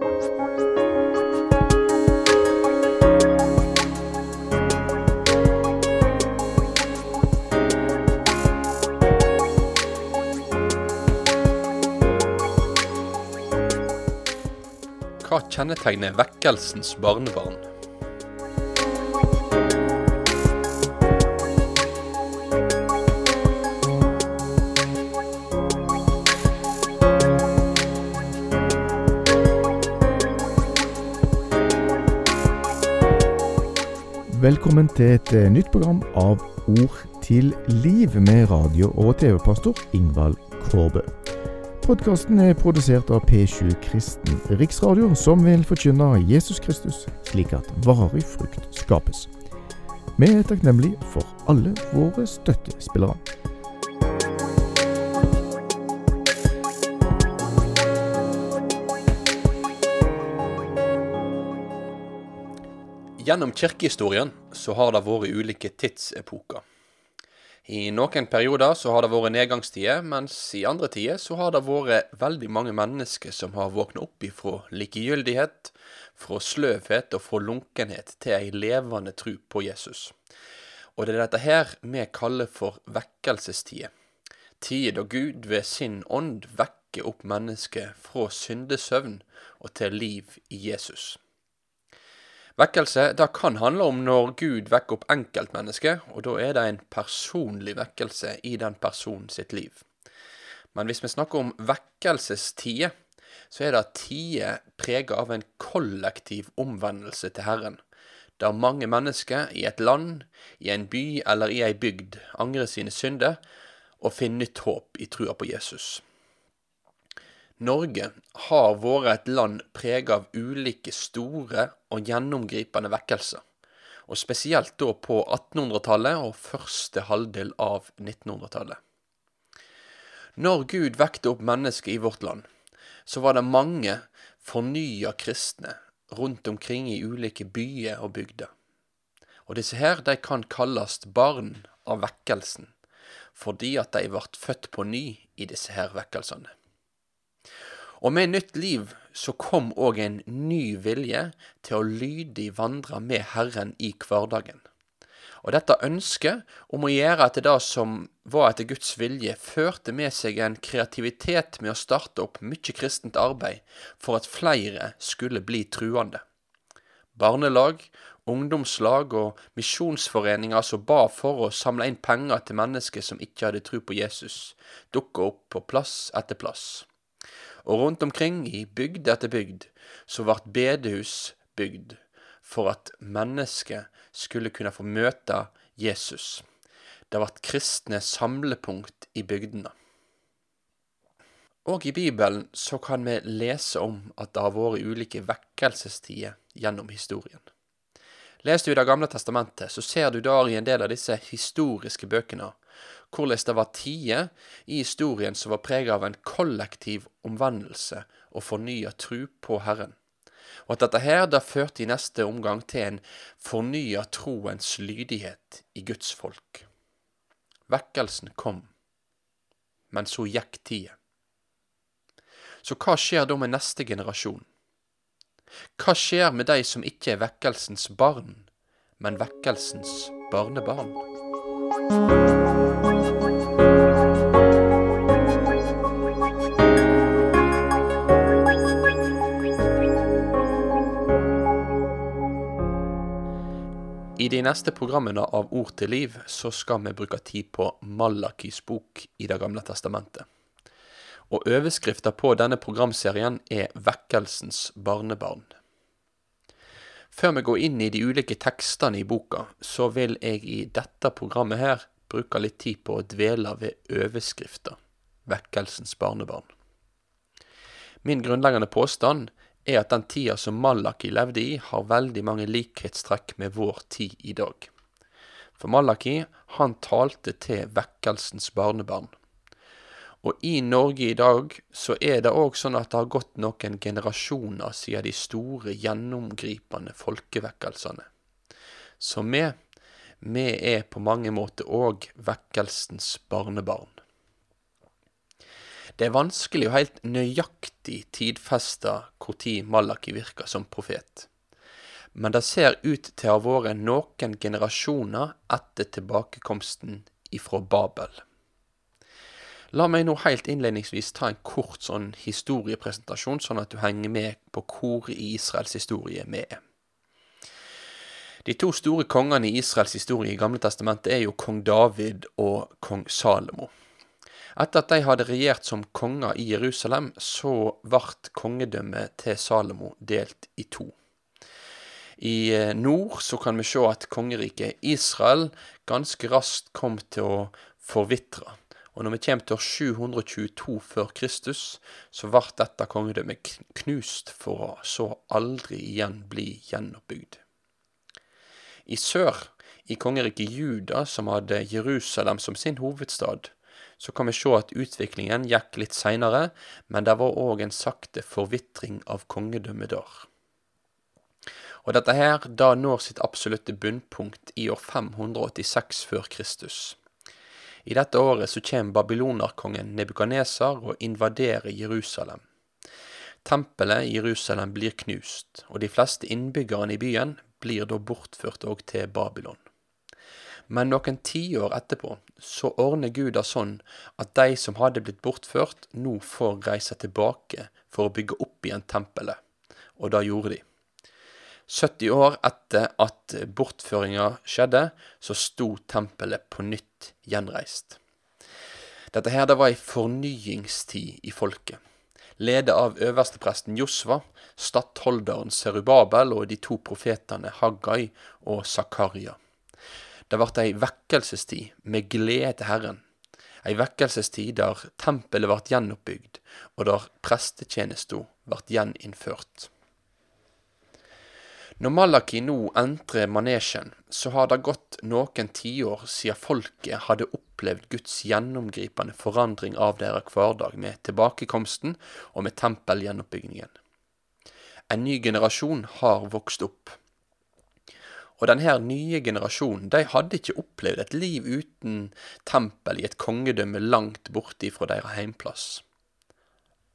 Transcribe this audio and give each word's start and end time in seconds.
Hva 0.00 0.08
kjennetegner 15.52 16.16
vekkelsens 16.16 16.96
barnebarn? 16.96 17.69
Velkommen 34.40 34.86
til 34.96 35.18
et 35.18 35.32
eh, 35.36 35.50
nytt 35.52 35.66
program 35.68 35.98
av 36.16 36.40
Ord 36.70 36.94
til 37.20 37.50
liv 37.82 38.14
med 38.24 38.46
radio- 38.48 38.88
og 38.96 39.18
TV-pastor 39.20 39.76
Ingvald 39.92 40.38
Kårbø. 40.62 41.02
Podkasten 41.84 42.40
er 42.40 42.54
produsert 42.56 43.12
av 43.12 43.20
P7 43.28 43.74
Kristen 43.84 44.40
Riksradio, 44.56 45.10
som 45.12 45.44
vil 45.44 45.60
forkynne 45.68 46.22
Jesus 46.24 46.56
Kristus, 46.64 47.02
slik 47.28 47.52
at 47.52 47.68
varig 47.84 48.24
frukt 48.24 48.64
skapes. 48.72 49.26
Vi 50.16 50.32
er 50.32 50.48
takknemlige 50.48 50.96
for 51.12 51.26
alle 51.52 51.74
våre 51.92 52.24
støttespillere. 52.24 53.18
Gjennom 63.30 63.52
kirkehistorien 63.52 64.30
så 64.58 64.74
har 64.74 64.90
det 64.90 65.04
vært 65.06 65.30
ulike 65.30 65.68
tidsepoker. 65.78 66.64
I 67.70 67.92
noen 67.94 68.26
perioder 68.26 68.72
så 68.74 68.90
har 68.90 69.04
det 69.04 69.10
vært 69.12 69.36
nedgangstider, 69.36 70.00
mens 70.02 70.34
i 70.58 70.64
andre 70.66 70.88
tider 70.90 71.20
så 71.22 71.38
har 71.38 71.52
det 71.54 71.60
vært 71.68 72.10
veldig 72.18 72.48
mange 72.50 72.74
mennesker 72.74 73.30
som 73.30 73.54
har 73.54 73.70
våknet 73.76 74.02
opp 74.02 74.26
ifra 74.26 74.56
likegyldighet, 74.74 75.70
fra 76.18 76.40
sløvhet 76.42 77.14
og 77.14 77.24
fra 77.28 77.42
lunkenhet 77.44 78.16
til 78.18 78.34
ei 78.40 78.50
levende 78.50 79.14
tro 79.14 79.36
på 79.46 79.62
Jesus. 79.68 80.08
Og 80.98 81.06
det 81.06 81.14
er 81.14 81.22
dette 81.22 81.44
her 81.46 81.78
vi 81.86 82.10
kaller 82.10 82.50
for 82.50 82.82
vekkelsestider. 82.90 83.94
Tider 84.58 84.98
da 84.98 85.06
Gud 85.06 85.46
ved 85.46 85.70
sin 85.70 86.02
ånd 86.10 86.50
vekker 86.58 87.06
opp 87.06 87.22
mennesket 87.22 87.94
fra 88.10 88.26
syndesøvn 88.42 89.20
og 89.60 89.76
til 89.78 90.00
liv 90.02 90.40
i 90.50 90.64
Jesus. 90.66 91.12
Vekkelse 92.60 93.14
det 93.16 93.30
kan 93.32 93.56
handle 93.56 93.86
om 93.88 94.02
når 94.04 94.34
Gud 94.36 94.66
vekker 94.68 94.98
opp 94.98 95.06
enkeltmennesket, 95.08 96.02
og 96.12 96.26
da 96.26 96.34
er 96.44 96.56
det 96.58 96.64
en 96.68 96.80
personlig 96.92 97.72
vekkelse 97.78 98.34
i 98.44 98.58
den 98.60 98.76
personen 98.82 99.30
sitt 99.32 99.54
liv. 99.56 99.78
Men 100.76 100.90
hvis 100.90 101.00
vi 101.00 101.08
snakker 101.08 101.40
om 101.40 101.54
vekkelsestider, 101.56 102.92
så 103.50 103.64
er 103.64 103.72
det 103.74 103.94
tider 103.96 104.60
preget 104.76 105.14
av 105.16 105.32
en 105.32 105.46
kollektiv 105.62 106.50
omvendelse 106.60 107.32
til 107.32 107.48
Herren, 107.48 107.80
der 108.40 108.52
mange 108.52 108.86
mennesker 108.86 109.48
i 109.56 109.64
et 109.64 109.80
land, 109.80 110.26
i 110.60 110.68
en 110.68 110.84
by 110.88 111.22
eller 111.26 111.48
i 111.48 111.62
ei 111.64 111.72
bygd 111.72 112.20
angrer 112.38 112.68
sine 112.68 112.92
synder 112.92 113.40
og 114.00 114.12
finner 114.16 114.44
nytt 114.44 114.62
håp 114.68 115.00
i 115.00 115.08
trua 115.08 115.32
på 115.32 115.48
Jesus. 115.48 116.02
Norge 117.60 118.06
har 118.48 118.76
vært 118.80 119.10
et 119.12 119.26
land 119.36 119.60
preget 119.76 120.10
av 120.14 120.28
ulike 120.32 120.92
store 120.96 121.66
og 121.92 122.06
gjennomgripende 122.08 122.88
vekkelser, 122.88 123.42
og 124.08 124.16
spesielt 124.16 124.78
da 124.80 124.94
på 124.96 125.18
1800-tallet 125.26 126.22
og 126.24 126.38
første 126.40 127.04
halvdel 127.10 127.52
av 127.60 127.90
1900-tallet. 128.00 128.78
Når 130.40 130.64
Gud 130.72 130.96
vekte 130.96 131.34
opp 131.34 131.42
mennesket 131.44 131.98
i 131.98 132.00
vårt 132.00 132.24
land, 132.24 132.46
så 133.04 133.20
var 133.20 133.36
det 133.36 133.44
mange 133.44 133.98
fornya 134.40 135.12
kristne 135.20 135.74
rundt 136.16 136.48
omkring 136.48 136.88
i 136.88 137.02
ulike 137.04 137.44
byer 137.44 138.00
og 138.00 138.14
bygder. 138.16 138.48
Og 139.50 139.58
disse 139.58 139.76
her, 139.76 140.00
de 140.00 140.14
kan 140.16 140.46
kalles 140.48 140.96
barn 141.04 141.66
av 141.84 142.00
vekkelsen, 142.06 142.70
fordi 143.36 143.74
at 143.82 143.92
de 143.92 144.08
ble 144.08 144.24
født 144.38 144.70
på 144.72 144.86
ny 144.88 145.04
i 145.36 145.50
disse 145.50 145.76
her 145.76 145.92
vekkelsene. 145.92 146.54
Og 148.00 148.12
med 148.16 148.32
nytt 148.32 148.56
liv 148.56 148.94
så 149.12 149.34
kom 149.36 149.72
òg 149.76 149.98
en 150.00 150.18
ny 150.26 150.76
vilje 150.80 151.30
til 151.66 151.76
å 151.76 151.86
lydig 151.86 152.50
vandre 152.56 153.00
med 153.04 153.32
Herren 153.34 153.74
i 153.78 153.92
hverdagen. 153.92 154.60
Og 155.40 155.54
dette 155.56 155.78
ønsket 155.84 156.44
om 156.68 156.84
å 156.84 156.92
gjøre 156.92 157.26
etter 157.26 157.44
det 157.46 157.56
som 157.64 158.02
var 158.28 158.50
etter 158.50 158.68
Guds 158.68 158.92
vilje, 159.00 159.34
førte 159.40 159.92
med 159.96 160.12
seg 160.12 160.40
en 160.40 160.56
kreativitet 160.56 161.60
med 161.64 161.72
å 161.72 161.78
starte 161.78 162.24
opp 162.24 162.40
mye 162.44 162.76
kristent 162.76 163.16
arbeid 163.20 163.64
for 163.96 164.20
at 164.20 164.28
flere 164.28 164.92
skulle 165.00 165.40
bli 165.44 165.64
truende. 165.64 166.20
Barnelag, 167.20 167.82
ungdomslag 168.28 169.16
og 169.16 169.40
misjonsforeninger 169.58 170.64
som 170.64 170.84
ba 170.88 171.06
for 171.12 171.46
å 171.46 171.50
samle 171.52 171.88
inn 171.88 171.98
penger 172.00 172.44
til 172.44 172.60
mennesker 172.60 173.04
som 173.04 173.20
ikke 173.20 173.48
hadde 173.48 173.64
tro 173.64 173.80
på 173.80 173.96
Jesus, 173.96 174.54
dukka 174.92 175.32
opp 175.32 175.42
på 175.52 175.64
plass 175.72 176.12
etter 176.16 176.38
plass. 176.38 176.84
Og 177.64 177.80
rundt 177.84 178.02
omkring 178.02 178.44
i 178.48 178.64
bygd 178.64 179.08
etter 179.08 179.32
bygd 179.32 179.66
så 180.06 180.24
ble 180.26 180.38
bedehus 180.54 181.34
bygd 181.56 181.96
for 182.42 182.70
at 182.72 182.92
mennesket 182.98 183.90
skulle 184.12 184.50
kunne 184.54 184.72
få 184.74 184.86
møte 184.86 185.44
Jesus. 185.78 186.40
Det 187.10 187.20
ble 187.20 187.44
kristne 187.44 188.00
samlepunkt 188.04 189.08
i 189.14 189.22
bygdene. 189.26 189.70
Og 191.70 191.84
i 191.86 191.92
Bibelen 191.92 192.48
så 192.56 192.78
kan 192.82 193.04
vi 193.04 193.18
lese 193.24 193.80
om 193.80 194.12
at 194.16 194.32
det 194.34 194.42
har 194.42 194.54
vært 194.54 194.82
ulike 194.82 195.22
vekkelsestider 195.28 196.38
gjennom 196.56 196.88
historien. 196.88 197.42
Leser 198.42 198.70
du 198.70 198.72
i 198.72 198.78
Det 198.78 198.86
gamle 198.88 199.06
testamentet, 199.06 199.70
så 199.70 199.82
ser 199.84 200.10
du 200.10 200.20
der 200.24 200.48
i 200.48 200.56
en 200.56 200.64
del 200.64 200.82
av 200.82 200.88
disse 200.88 201.18
historiske 201.28 202.08
bøkene 202.08 202.48
hvordan 203.10 203.44
det 203.46 203.54
var 203.56 203.70
tider 203.74 204.28
i 204.66 204.82
historien 204.82 205.34
som 205.34 205.50
var 205.50 205.62
preget 205.66 205.94
av 205.94 206.04
en 206.04 206.16
kollektiv 206.22 207.08
omvendelse 207.26 208.04
og 208.30 208.44
fornya 208.46 208.92
tru 208.92 209.26
på 209.40 209.60
Herren. 209.66 209.94
Og 210.66 210.76
at 210.76 210.84
dette 210.84 211.00
her 211.02 211.26
da 211.26 211.40
førte 211.42 211.82
i 211.82 211.88
neste 211.90 212.24
omgang 212.26 212.62
til 212.66 212.86
en 212.86 213.00
fornya 213.38 214.04
troens 214.12 214.78
lydighet 214.78 215.62
i 215.74 215.82
Guds 215.86 216.12
folk. 216.14 216.66
Vekkelsen 217.70 218.32
kom, 218.34 218.64
men 219.90 220.06
så 220.06 220.26
gikk 220.26 220.62
tida. 220.64 220.96
Så 222.62 222.76
hva 222.76 222.96
skjer 222.98 223.26
da 223.26 223.36
med 223.40 223.54
neste 223.54 223.86
generasjon? 223.88 224.42
Hva 225.80 225.94
skjer 225.96 226.30
med 226.34 226.50
de 226.50 226.60
som 226.66 226.84
ikke 226.86 227.14
er 227.14 227.22
vekkelsens 227.24 227.88
barn, 227.98 228.44
men 228.98 229.18
vekkelsens 229.18 230.10
barnebarn? 230.30 230.94
I 244.20 244.28
de 244.28 244.42
neste 244.44 244.68
programmene 244.76 245.22
av 245.32 245.46
Ord 245.56 245.70
til 245.80 245.94
liv 245.94 246.16
så 246.28 246.50
skal 246.52 246.82
vi 246.84 246.90
bruke 246.92 247.16
tid 247.24 247.46
på 247.56 247.70
Malakis 247.88 248.58
bok 248.68 249.00
i 249.16 249.28
Det 249.30 249.38
gamle 249.40 249.62
testamentet. 249.64 250.26
Og 251.32 251.46
overskrifta 251.48 252.12
på 252.12 252.34
denne 252.36 252.58
programserien 252.60 253.38
er 253.48 253.72
Vekkelsens 253.72 254.74
barnebarn. 254.76 255.46
Før 257.08 257.32
vi 257.38 257.46
går 257.48 257.64
inn 257.64 257.80
i 257.80 257.88
de 257.88 258.04
ulike 258.04 258.36
tekstene 258.36 259.00
i 259.00 259.08
boka, 259.08 259.46
så 259.60 259.88
vil 259.88 260.18
jeg 260.20 260.44
i 260.44 260.60
dette 260.68 261.14
programmet 261.16 261.62
her 261.62 261.88
bruke 262.12 262.44
litt 262.44 262.58
tid 262.60 262.84
på 262.84 262.98
å 263.00 263.06
dvele 263.14 263.56
ved 263.62 263.80
overskrifta 263.88 264.76
Vekkelsens 265.32 265.96
barnebarn. 265.96 266.44
Min 268.04 268.20
grunnleggende 268.20 268.68
påstand 268.68 269.32
er 269.64 269.80
at 269.82 269.92
den 269.92 270.06
tida 270.08 270.36
som 270.40 270.58
Malaki 270.60 271.10
levde 271.12 271.40
i, 271.40 271.56
har 271.62 271.88
veldig 271.88 272.24
mange 272.24 272.46
likhetstrekk 272.48 273.36
med 273.42 273.54
vår 273.56 273.80
tid 273.88 274.16
i 274.18 274.34
dag. 274.36 274.68
For 275.54 275.68
Malaki, 275.68 276.22
han 276.56 276.76
talte 276.80 277.34
til 277.36 277.68
vekkelsens 277.76 278.50
barnebarn. 278.56 279.10
Og 280.24 280.40
i 280.44 280.60
Norge 280.60 281.10
i 281.10 281.16
dag 281.16 281.54
så 281.72 281.96
er 282.00 282.20
det 282.24 282.32
òg 282.36 282.56
sånn 282.56 282.76
at 282.76 282.90
det 282.92 282.98
har 282.98 283.12
gått 283.12 283.38
noen 283.40 283.78
generasjoner 283.80 284.74
siden 284.76 285.06
de 285.06 285.12
store, 285.16 285.72
gjennomgripende 285.72 286.92
folkevekkelsene. 286.96 288.04
Så 289.00 289.24
vi, 289.24 289.46
vi 290.20 290.46
er 290.74 290.84
på 290.84 291.00
mange 291.00 291.32
måter 291.32 291.68
òg 291.68 292.10
vekkelsens 292.20 293.14
barnebarn. 293.32 293.99
Det 296.00 296.06
er 296.08 296.14
vanskelig 296.16 296.64
å 296.64 296.72
helt 296.72 297.02
nøyaktig 297.04 298.06
tidfeste 298.16 298.92
når 299.20 299.66
Malaki 299.68 300.14
virka 300.16 300.46
som 300.48 300.62
profet, 300.64 301.26
men 302.14 302.32
det 302.32 302.40
ser 302.40 302.78
ut 302.80 303.10
til 303.20 303.28
å 303.28 303.34
ha 303.34 303.42
vært 303.44 303.76
noen 303.76 304.38
generasjoner 304.40 305.34
etter 305.52 305.90
tilbakekomsten 305.98 307.02
ifra 307.36 307.60
Babel. 307.60 308.08
La 309.76 309.88
meg 309.92 310.06
nå 310.08 310.14
helt 310.24 310.48
innledningsvis 310.48 311.12
ta 311.12 311.28
en 311.28 311.36
kort 311.44 311.84
sånn 311.84 312.14
historiepresentasjon, 312.22 313.42
sånn 313.44 313.60
at 313.60 313.68
du 313.68 313.76
henger 313.84 314.08
med 314.08 314.40
på 314.56 314.64
hvor 314.72 315.10
i 315.12 315.34
Israels 315.34 315.76
historie 315.76 316.24
vi 316.24 316.46
er. 316.46 316.64
De 318.48 318.56
to 318.56 318.72
store 318.72 319.04
kongene 319.04 319.52
i 319.52 319.60
Israels 319.60 319.92
historie 320.00 320.32
i 320.32 320.40
Gamle 320.40 320.64
testamentet 320.64 321.12
er 321.12 321.26
jo 321.26 321.36
kong 321.36 321.60
David 321.60 322.24
og 322.40 322.72
kong 322.80 323.04
Salomo. 323.12 323.68
Etter 324.60 324.82
at 324.82 324.90
de 324.92 325.00
hadde 325.06 325.24
regjert 325.24 325.64
som 325.64 325.86
konger 325.96 326.36
i 326.36 326.50
Jerusalem, 326.50 327.12
så 327.16 327.78
ble 327.80 328.32
kongedømmet 328.36 329.16
til 329.22 329.38
Salomo 329.40 329.94
delt 330.00 330.50
i 330.60 330.66
to. 330.68 330.90
I 332.20 332.52
eh, 332.52 332.74
nord 332.76 333.22
så 333.24 333.38
kan 333.40 333.56
vi 333.56 333.64
se 333.64 333.80
at 333.88 334.10
kongeriket 334.12 334.82
Israel 334.84 335.48
ganske 335.88 336.28
raskt 336.28 336.74
kom 336.76 336.98
til 337.08 337.24
å 337.24 337.38
forvitre. 337.80 338.58
Og 338.92 339.06
når 339.06 339.14
vi 339.14 339.20
kommer 339.24 339.46
til 339.46 339.56
år 339.56 339.64
722 339.64 340.74
før 340.84 341.14
Kristus, 341.16 341.62
så 342.12 342.28
ble 342.28 342.42
dette 342.60 342.88
kongedømmet 342.92 343.54
knust 343.80 344.34
for 344.36 344.66
å 344.66 344.70
så 344.84 345.06
aldri 345.32 345.78
igjen 345.94 346.26
bli 346.28 346.50
gjenoppbygd. 346.68 347.38
I 348.92 348.98
sør, 349.00 349.46
i 349.88 349.96
kongeriket 349.96 350.52
Juda, 350.52 351.06
som 351.08 351.30
hadde 351.32 351.62
Jerusalem 351.70 352.42
som 352.42 352.58
sin 352.58 352.76
hovedstad, 352.82 353.54
så 354.00 354.12
kan 354.12 354.26
vi 354.26 354.32
se 354.32 354.52
at 354.56 354.72
utviklingen 354.72 355.44
gikk 355.48 355.76
litt 355.76 355.96
seinere, 355.96 356.48
men 356.88 357.04
det 357.04 357.18
var 357.20 357.36
òg 357.36 357.60
en 357.60 357.74
sakte 357.74 358.24
forvitring 358.24 359.02
av 359.04 359.26
kongedømmet 359.28 359.92
der. 359.92 360.14
Og 361.84 361.96
dette 361.96 362.14
her 362.16 362.46
da 362.62 362.72
når 362.76 363.04
sitt 363.04 363.20
absolutte 363.24 363.76
bunnpunkt 363.76 364.54
i 364.56 364.70
år 364.72 364.80
586 364.80 366.04
før 366.08 366.28
Kristus. 366.32 366.80
I 367.84 367.96
dette 367.96 368.20
året 368.20 368.52
så 368.52 368.60
kommer 368.64 368.96
babylonerkongen 369.00 369.94
Nebukaneser 369.96 370.80
og 370.80 371.00
invaderer 371.00 371.68
Jerusalem. 371.72 372.40
Tempelet 373.44 374.08
i 374.08 374.16
Jerusalem 374.16 374.72
blir 374.76 374.96
knust, 375.04 375.64
og 375.68 375.80
de 375.84 375.88
fleste 375.88 376.28
innbyggerne 376.28 376.96
i 376.96 377.00
byen 377.00 377.36
blir 377.60 377.88
da 377.88 377.96
bortført 378.00 378.64
òg 378.68 378.84
til 378.88 379.08
Babylon. 379.08 379.60
Men 380.70 380.92
noen 380.92 381.18
tiår 381.26 381.72
etterpå 381.74 382.16
så 382.38 382.70
ordner 382.78 383.10
Gud 383.10 383.34
det 383.34 383.42
sånn 383.48 383.80
at 384.22 384.36
de 384.38 384.54
som 384.54 384.78
hadde 384.78 385.02
blitt 385.02 385.22
bortført, 385.24 385.88
nå 385.92 386.20
får 386.22 386.60
reise 386.68 386.94
tilbake 386.94 387.66
for 387.90 388.06
å 388.06 388.14
bygge 388.14 388.38
opp 388.38 388.68
igjen 388.68 388.86
tempelet. 388.86 389.40
Og 389.98 390.14
det 390.14 390.22
gjorde 390.28 390.54
de. 390.54 390.60
70 391.70 392.14
år 392.14 392.38
etter 392.46 392.88
at 393.02 393.34
bortføringa 393.58 394.30
skjedde, 394.42 394.88
så 395.22 395.36
sto 395.38 395.72
tempelet 395.90 396.46
på 396.50 396.64
nytt 396.66 397.12
gjenreist. 397.26 397.98
Dette 399.10 399.30
her 399.34 399.46
det 399.50 399.58
var 399.58 399.70
ei 399.70 399.78
fornyingstid 399.78 401.26
i 401.26 401.34
folket, 401.34 401.78
ledet 402.38 402.74
av 402.74 402.98
øverstepresten 403.02 403.78
Josva, 403.78 404.20
stattholderen 404.54 405.50
Serubabel 405.54 406.34
og 406.34 406.46
de 406.50 406.58
to 406.62 406.78
profetene 406.78 407.50
Haggai 407.58 408.10
og 408.46 408.66
Zakaria. 408.66 409.34
Det 410.30 410.38
ble 410.38 410.62
ei 410.62 410.74
vekkelsestid 410.78 411.72
med 411.90 412.06
glede 412.12 412.52
til 412.60 412.70
Herren. 412.70 413.00
Ei 413.66 413.74
vekkelsestid 413.76 414.60
der 414.60 414.78
tempelet 415.02 415.50
ble 415.50 415.58
gjenoppbygd, 415.72 416.38
og 416.78 416.86
der 416.88 417.10
prestetjenesta 417.26 418.22
ble 418.46 418.60
gjeninnført. 418.70 419.68
Når 421.80 421.92
Malaki 421.96 422.42
nå 422.44 422.54
entrer 422.76 423.30
manesjen, 423.32 423.94
så 424.12 424.30
har 424.34 424.50
det 424.52 424.60
gått 424.68 424.98
noen 425.00 425.48
tiår 425.56 426.02
siden 426.04 426.36
folket 426.36 427.06
hadde 427.06 427.30
opplevd 427.32 427.86
Guds 427.94 428.18
gjennomgripende 428.28 429.16
forandring 429.16 429.78
av 429.80 429.96
deres 430.02 430.28
hverdag 430.34 430.76
med 430.76 431.00
tilbakekomsten 431.08 431.96
og 432.34 432.44
med 432.44 432.58
tempelgjenoppbyggingen. 432.60 433.72
En 434.92 435.04
ny 435.06 435.16
generasjon 435.24 435.86
har 436.02 436.28
vokst 436.34 436.66
opp. 436.66 436.92
Og 438.40 438.48
denne 438.48 438.78
nye 438.82 439.20
generasjonen 439.20 439.90
de 439.92 440.00
hadde 440.14 440.40
ikke 440.40 440.56
opplevd 440.62 441.02
et 441.04 441.14
liv 441.14 441.46
uten 441.46 442.08
tempel 442.48 443.02
i 443.02 443.06
et 443.08 443.18
kongedømme 443.20 443.82
langt 443.84 444.32
borte 444.32 444.72
fra 444.72 444.88
deres 444.88 445.16
heimplass. 445.18 445.66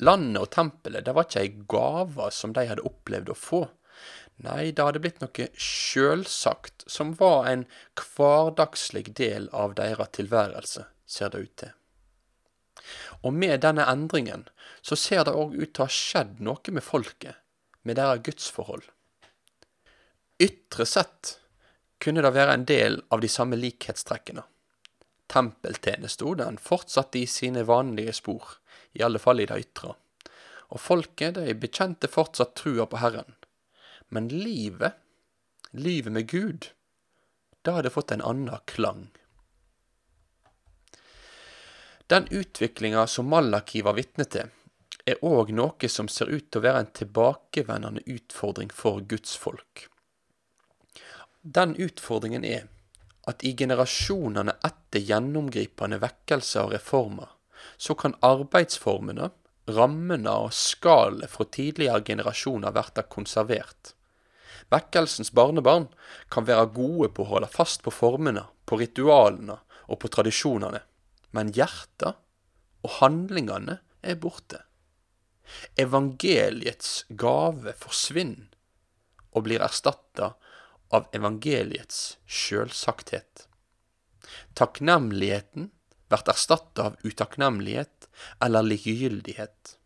Landet 0.04 0.42
og 0.42 0.52
tempelet 0.52 1.06
det 1.06 1.14
var 1.16 1.28
ikke 1.28 1.44
ei 1.46 1.52
gave 1.72 2.32
som 2.34 2.56
de 2.56 2.66
hadde 2.68 2.88
opplevd 2.88 3.32
å 3.32 3.38
få. 3.38 3.62
Nei, 4.44 4.74
det 4.76 4.84
hadde 4.84 5.00
blitt 5.00 5.22
noe 5.24 5.48
sjølsagt, 5.56 6.84
som 6.92 7.14
var 7.22 7.46
en 7.48 7.64
hverdagslig 7.96 9.14
del 9.16 9.48
av 9.56 9.78
deres 9.78 10.12
tilværelse, 10.18 10.84
ser 11.08 11.32
det 11.32 11.46
ut 11.46 11.56
til. 11.62 11.72
Og 13.24 13.32
med 13.34 13.62
denne 13.64 13.86
endringen 13.88 14.44
så 14.86 14.98
ser 15.00 15.24
det 15.26 15.38
òg 15.38 15.56
ut 15.56 15.72
til 15.72 15.86
å 15.86 15.88
ha 15.88 15.96
skjedd 15.96 16.44
noe 16.44 16.76
med 16.76 16.84
folket, 16.84 17.40
med 17.88 17.96
deres 18.02 18.26
gudsforhold. 18.28 18.84
Ytre 20.40 20.86
sett 20.86 21.40
kunne 22.04 22.22
det 22.22 22.34
være 22.36 22.54
en 22.58 22.66
del 22.68 23.00
av 23.10 23.22
de 23.24 23.30
samme 23.32 23.56
likhetstrekkene. 23.56 24.44
Tempeltjenesto 25.32 26.34
den 26.36 26.58
fortsatte 26.62 27.22
i 27.22 27.28
sine 27.28 27.64
vanlige 27.64 28.14
spor, 28.14 28.58
i 28.92 29.04
alle 29.04 29.20
fall 29.20 29.40
i 29.40 29.48
det 29.48 29.62
ytre. 29.64 29.94
Og 30.76 30.82
folket 30.82 31.38
de 31.40 31.56
bekjente 31.56 32.12
fortsatt 32.12 32.56
trua 32.60 32.86
på 32.90 33.00
Herren. 33.00 33.38
Men 34.10 34.28
livet, 34.28 35.00
livet 35.72 36.14
med 36.14 36.28
Gud, 36.28 36.70
det 37.62 37.78
hadde 37.78 37.94
fått 37.96 38.12
en 38.12 38.22
annen 38.22 38.60
klang. 38.70 39.08
Den 42.08 42.28
utviklinga 42.30 43.08
som 43.08 43.32
Malaki 43.32 43.82
var 43.82 43.96
vitne 43.98 44.28
til, 44.30 44.52
er 45.06 45.24
òg 45.26 45.50
noe 45.56 45.90
som 45.90 46.10
ser 46.12 46.30
ut 46.30 46.52
til 46.52 46.60
å 46.60 46.68
være 46.68 46.84
en 46.84 46.94
tilbakevendende 47.00 48.04
utfordring 48.06 48.70
for 48.74 49.02
Guds 49.02 49.34
folk. 49.40 49.88
Den 51.46 51.76
utfordringen 51.78 52.42
er 52.42 52.64
at 53.30 53.44
i 53.46 53.52
generasjonene 53.54 54.56
etter 54.66 55.04
gjennomgripende 55.06 56.00
vekkelser 56.02 56.66
og 56.66 56.72
reformer, 56.74 57.28
så 57.78 57.94
kan 57.94 58.16
arbeidsformene, 58.26 59.28
rammene 59.70 60.34
og 60.46 60.56
skallet 60.58 61.30
fra 61.30 61.46
tidligere 61.46 62.02
generasjoner 62.08 62.74
bli 62.74 63.04
konservert. 63.14 63.94
Vekkelsens 64.74 65.30
barnebarn 65.38 65.86
kan 66.34 66.48
være 66.50 66.72
gode 66.74 67.12
på 67.14 67.22
å 67.22 67.32
holde 67.36 67.50
fast 67.54 67.86
på 67.86 67.94
formene, 67.94 68.48
på 68.66 68.80
ritualene 68.82 69.60
og 69.86 70.00
på 70.02 70.10
tradisjonene, 70.10 70.82
men 71.38 71.54
hjertet 71.54 72.18
og 72.82 72.98
handlingene 73.04 73.78
er 74.02 74.18
borte. 74.18 74.64
Evangeliets 75.78 77.04
gave 77.10 77.78
forsvinner 77.78 78.50
og 79.36 79.46
blir 79.46 79.62
erstatta 79.62 80.34
av 80.96 81.08
evangeliets 81.16 82.18
sjølsakthet. 82.26 83.48
Takknemligheten 84.56 85.70
blir 86.10 86.30
erstatta 86.32 86.90
av 86.90 86.98
utakknemlighet 87.04 88.08
eller 88.44 88.64
likegyldighet. 88.64 89.78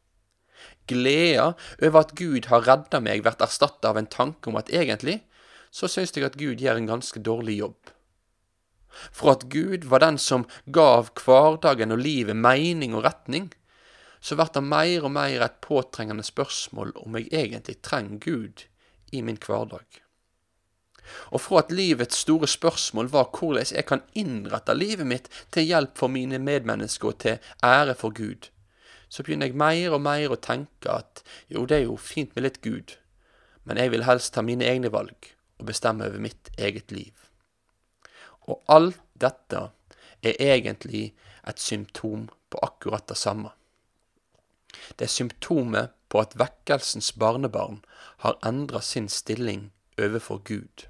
Gleda 0.90 1.54
over 1.82 2.02
at 2.02 2.16
Gud 2.18 2.50
har 2.50 2.66
redda 2.66 3.00
meg, 3.04 3.24
blir 3.24 3.38
erstatta 3.46 3.92
av 3.92 4.00
en 4.00 4.10
tanke 4.10 4.50
om 4.50 4.58
at 4.60 4.72
egentlig 4.74 5.20
så 5.72 5.88
syns 5.88 6.16
jeg 6.16 6.26
at 6.26 6.38
Gud 6.40 6.62
gjør 6.62 6.80
en 6.80 6.90
ganske 6.90 7.22
dårlig 7.22 7.60
jobb. 7.60 7.94
For 9.14 9.36
at 9.36 9.46
Gud 9.54 9.86
var 9.86 10.02
den 10.02 10.18
som 10.18 10.48
gav 10.66 11.12
hverdagen 11.22 11.94
og 11.94 12.02
livet 12.02 12.36
mening 12.36 12.96
og 12.98 13.06
retning, 13.06 13.52
så 14.20 14.36
blir 14.36 14.52
det 14.54 14.66
mer 14.66 15.06
og 15.06 15.14
mer 15.16 15.46
et 15.46 15.62
påtrengende 15.64 16.26
spørsmål 16.26 16.96
om 17.06 17.16
jeg 17.16 17.30
egentlig 17.32 17.80
trenger 17.86 18.20
Gud 18.26 18.66
i 19.14 19.22
min 19.24 19.40
hverdag 19.40 20.02
og 21.32 21.42
fra 21.42 21.64
at 21.64 21.74
livets 21.74 22.24
store 22.26 22.48
spørsmål 22.48 23.12
var 23.14 23.30
hvordan 23.34 23.76
jeg 23.76 23.86
kan 23.90 24.04
innrette 24.14 24.76
livet 24.78 25.08
mitt 25.08 25.30
til 25.52 25.68
hjelp 25.70 25.98
for 25.98 26.12
mine 26.12 26.40
medmennesker 26.40 27.12
og 27.12 27.20
til 27.26 27.52
ære 27.64 27.96
for 27.96 28.16
Gud, 28.16 28.50
så 29.10 29.24
begynner 29.24 29.50
jeg 29.50 29.58
mer 29.58 29.96
og 29.98 30.04
mer 30.06 30.34
å 30.34 30.42
tenke 30.42 30.92
at 30.94 31.24
jo, 31.50 31.66
det 31.66 31.82
er 31.82 31.86
jo 31.88 31.98
fint 31.98 32.36
med 32.36 32.46
litt 32.46 32.62
Gud, 32.62 32.96
men 33.66 33.78
jeg 33.82 33.92
vil 33.94 34.06
helst 34.06 34.34
ta 34.36 34.46
mine 34.46 34.66
egne 34.66 34.92
valg 34.94 35.34
og 35.60 35.68
bestemme 35.70 36.08
over 36.08 36.22
mitt 36.22 36.52
eget 36.58 36.92
liv. 36.92 37.14
Og 38.50 38.62
alt 38.72 39.02
dette 39.20 39.70
er 40.26 40.38
egentlig 40.40 41.14
et 41.48 41.60
symptom 41.60 42.30
på 42.50 42.62
akkurat 42.66 43.08
det 43.10 43.18
samme. 43.18 43.52
Det 44.98 45.08
er 45.08 45.14
symptomet 45.14 45.94
på 46.10 46.22
at 46.22 46.38
vekkelsens 46.38 47.12
barnebarn 47.18 47.82
har 48.26 48.38
endra 48.46 48.82
sin 48.82 49.10
stilling 49.10 49.70
overfor 49.98 50.42
Gud. 50.46 50.86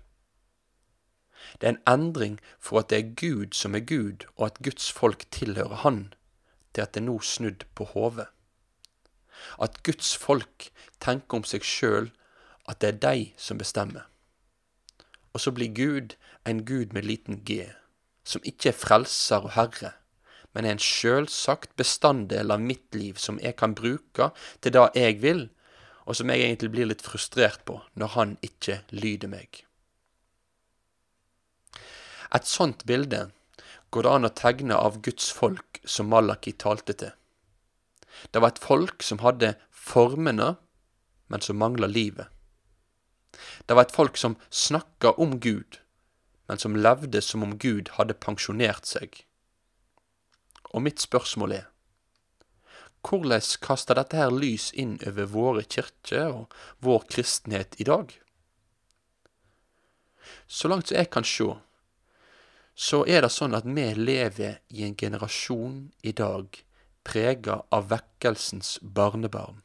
Det 1.62 1.68
er 1.68 1.76
en 1.76 2.00
endring 2.00 2.40
for 2.60 2.80
at 2.80 2.90
det 2.90 3.00
er 3.00 3.16
Gud 3.16 3.54
som 3.54 3.76
er 3.76 3.86
Gud, 3.86 4.26
og 4.38 4.46
at 4.46 4.60
Guds 4.64 4.92
folk 4.92 5.26
tilhører 5.32 5.84
Han, 5.86 6.14
til 6.74 6.82
at 6.82 6.94
det 6.94 7.02
er 7.02 7.06
nå 7.06 7.20
snudd 7.20 7.66
på 7.76 7.84
hodet. 7.84 8.28
At 9.62 9.84
Guds 9.84 10.16
folk 10.18 10.70
tenker 11.00 11.40
om 11.40 11.44
seg 11.48 11.64
sjøl 11.64 12.12
at 12.70 12.82
det 12.82 12.90
er 12.90 13.00
de 13.04 13.32
som 13.38 13.58
bestemmer. 13.58 14.06
Og 15.34 15.42
så 15.42 15.52
blir 15.52 15.74
Gud 15.74 16.16
en 16.46 16.66
Gud 16.66 16.94
med 16.94 17.08
liten 17.08 17.44
g, 17.46 17.64
som 18.24 18.44
ikke 18.46 18.70
er 18.70 18.78
frelser 18.78 19.46
og 19.48 19.56
herre, 19.56 19.94
men 20.54 20.66
er 20.66 20.76
en 20.76 20.82
sjølsagt 20.82 21.76
bestanddel 21.78 22.52
av 22.52 22.62
mitt 22.62 22.96
liv 22.96 23.20
som 23.22 23.40
jeg 23.42 23.56
kan 23.58 23.76
bruke 23.78 24.32
til 24.62 24.74
det 24.74 24.86
jeg 24.98 25.22
vil, 25.22 25.48
og 26.06 26.18
som 26.18 26.30
jeg 26.34 26.42
egentlig 26.42 26.72
blir 26.74 26.90
litt 26.90 27.06
frustrert 27.06 27.62
på 27.70 27.78
når 27.94 28.16
han 28.16 28.38
ikke 28.46 28.82
lyder 28.90 29.30
meg. 29.30 29.64
Et 32.36 32.46
sånt 32.46 32.86
bilde 32.86 33.30
går 33.90 34.06
det 34.06 34.12
an 34.16 34.28
å 34.28 34.34
tegne 34.38 34.78
av 34.78 35.00
Guds 35.06 35.32
folk 35.34 35.80
som 35.84 36.12
Malaki 36.12 36.54
talte 36.54 36.94
til. 36.94 37.14
Det 38.32 38.42
var 38.42 38.54
et 38.54 38.62
folk 38.62 39.04
som 39.06 39.22
hadde 39.24 39.56
formene, 39.72 40.56
men 41.28 41.42
som 41.42 41.58
mangla 41.58 41.88
livet. 41.88 42.28
Det 43.66 43.78
var 43.78 43.88
et 43.88 43.96
folk 43.96 44.18
som 44.18 44.38
snakka 44.50 45.14
om 45.22 45.40
Gud, 45.40 45.80
men 46.50 46.58
som 46.58 46.76
levde 46.76 47.22
som 47.22 47.46
om 47.46 47.58
Gud 47.58 47.94
hadde 47.98 48.18
pensjonert 48.18 48.90
seg. 48.90 49.22
Og 50.74 50.84
mitt 50.86 51.02
spørsmål 51.02 51.54
er, 51.58 51.68
hvordan 53.06 53.46
kaster 53.64 53.96
dette 53.96 54.18
her 54.18 54.34
lys 54.34 54.70
inn 54.74 54.98
over 55.08 55.30
våre 55.32 55.64
kirker 55.64 56.34
og 56.34 56.58
vår 56.84 57.06
kristenhet 57.14 57.78
i 57.80 57.88
dag? 57.88 58.12
Så 60.48 60.68
langt 60.68 60.90
som 60.90 60.98
jeg 60.98 61.10
kan 61.14 61.26
se, 61.26 61.48
så 62.80 63.02
er 63.12 63.26
det 63.26 63.34
sånn 63.36 63.58
at 63.58 63.68
vi 63.68 63.90
lever 63.98 64.62
i 64.72 64.86
en 64.88 64.96
generasjon 64.96 65.90
i 66.08 66.14
dag 66.16 66.62
prega 67.04 67.58
av 67.76 67.90
vekkelsens 67.92 68.78
barnebarn. 68.82 69.60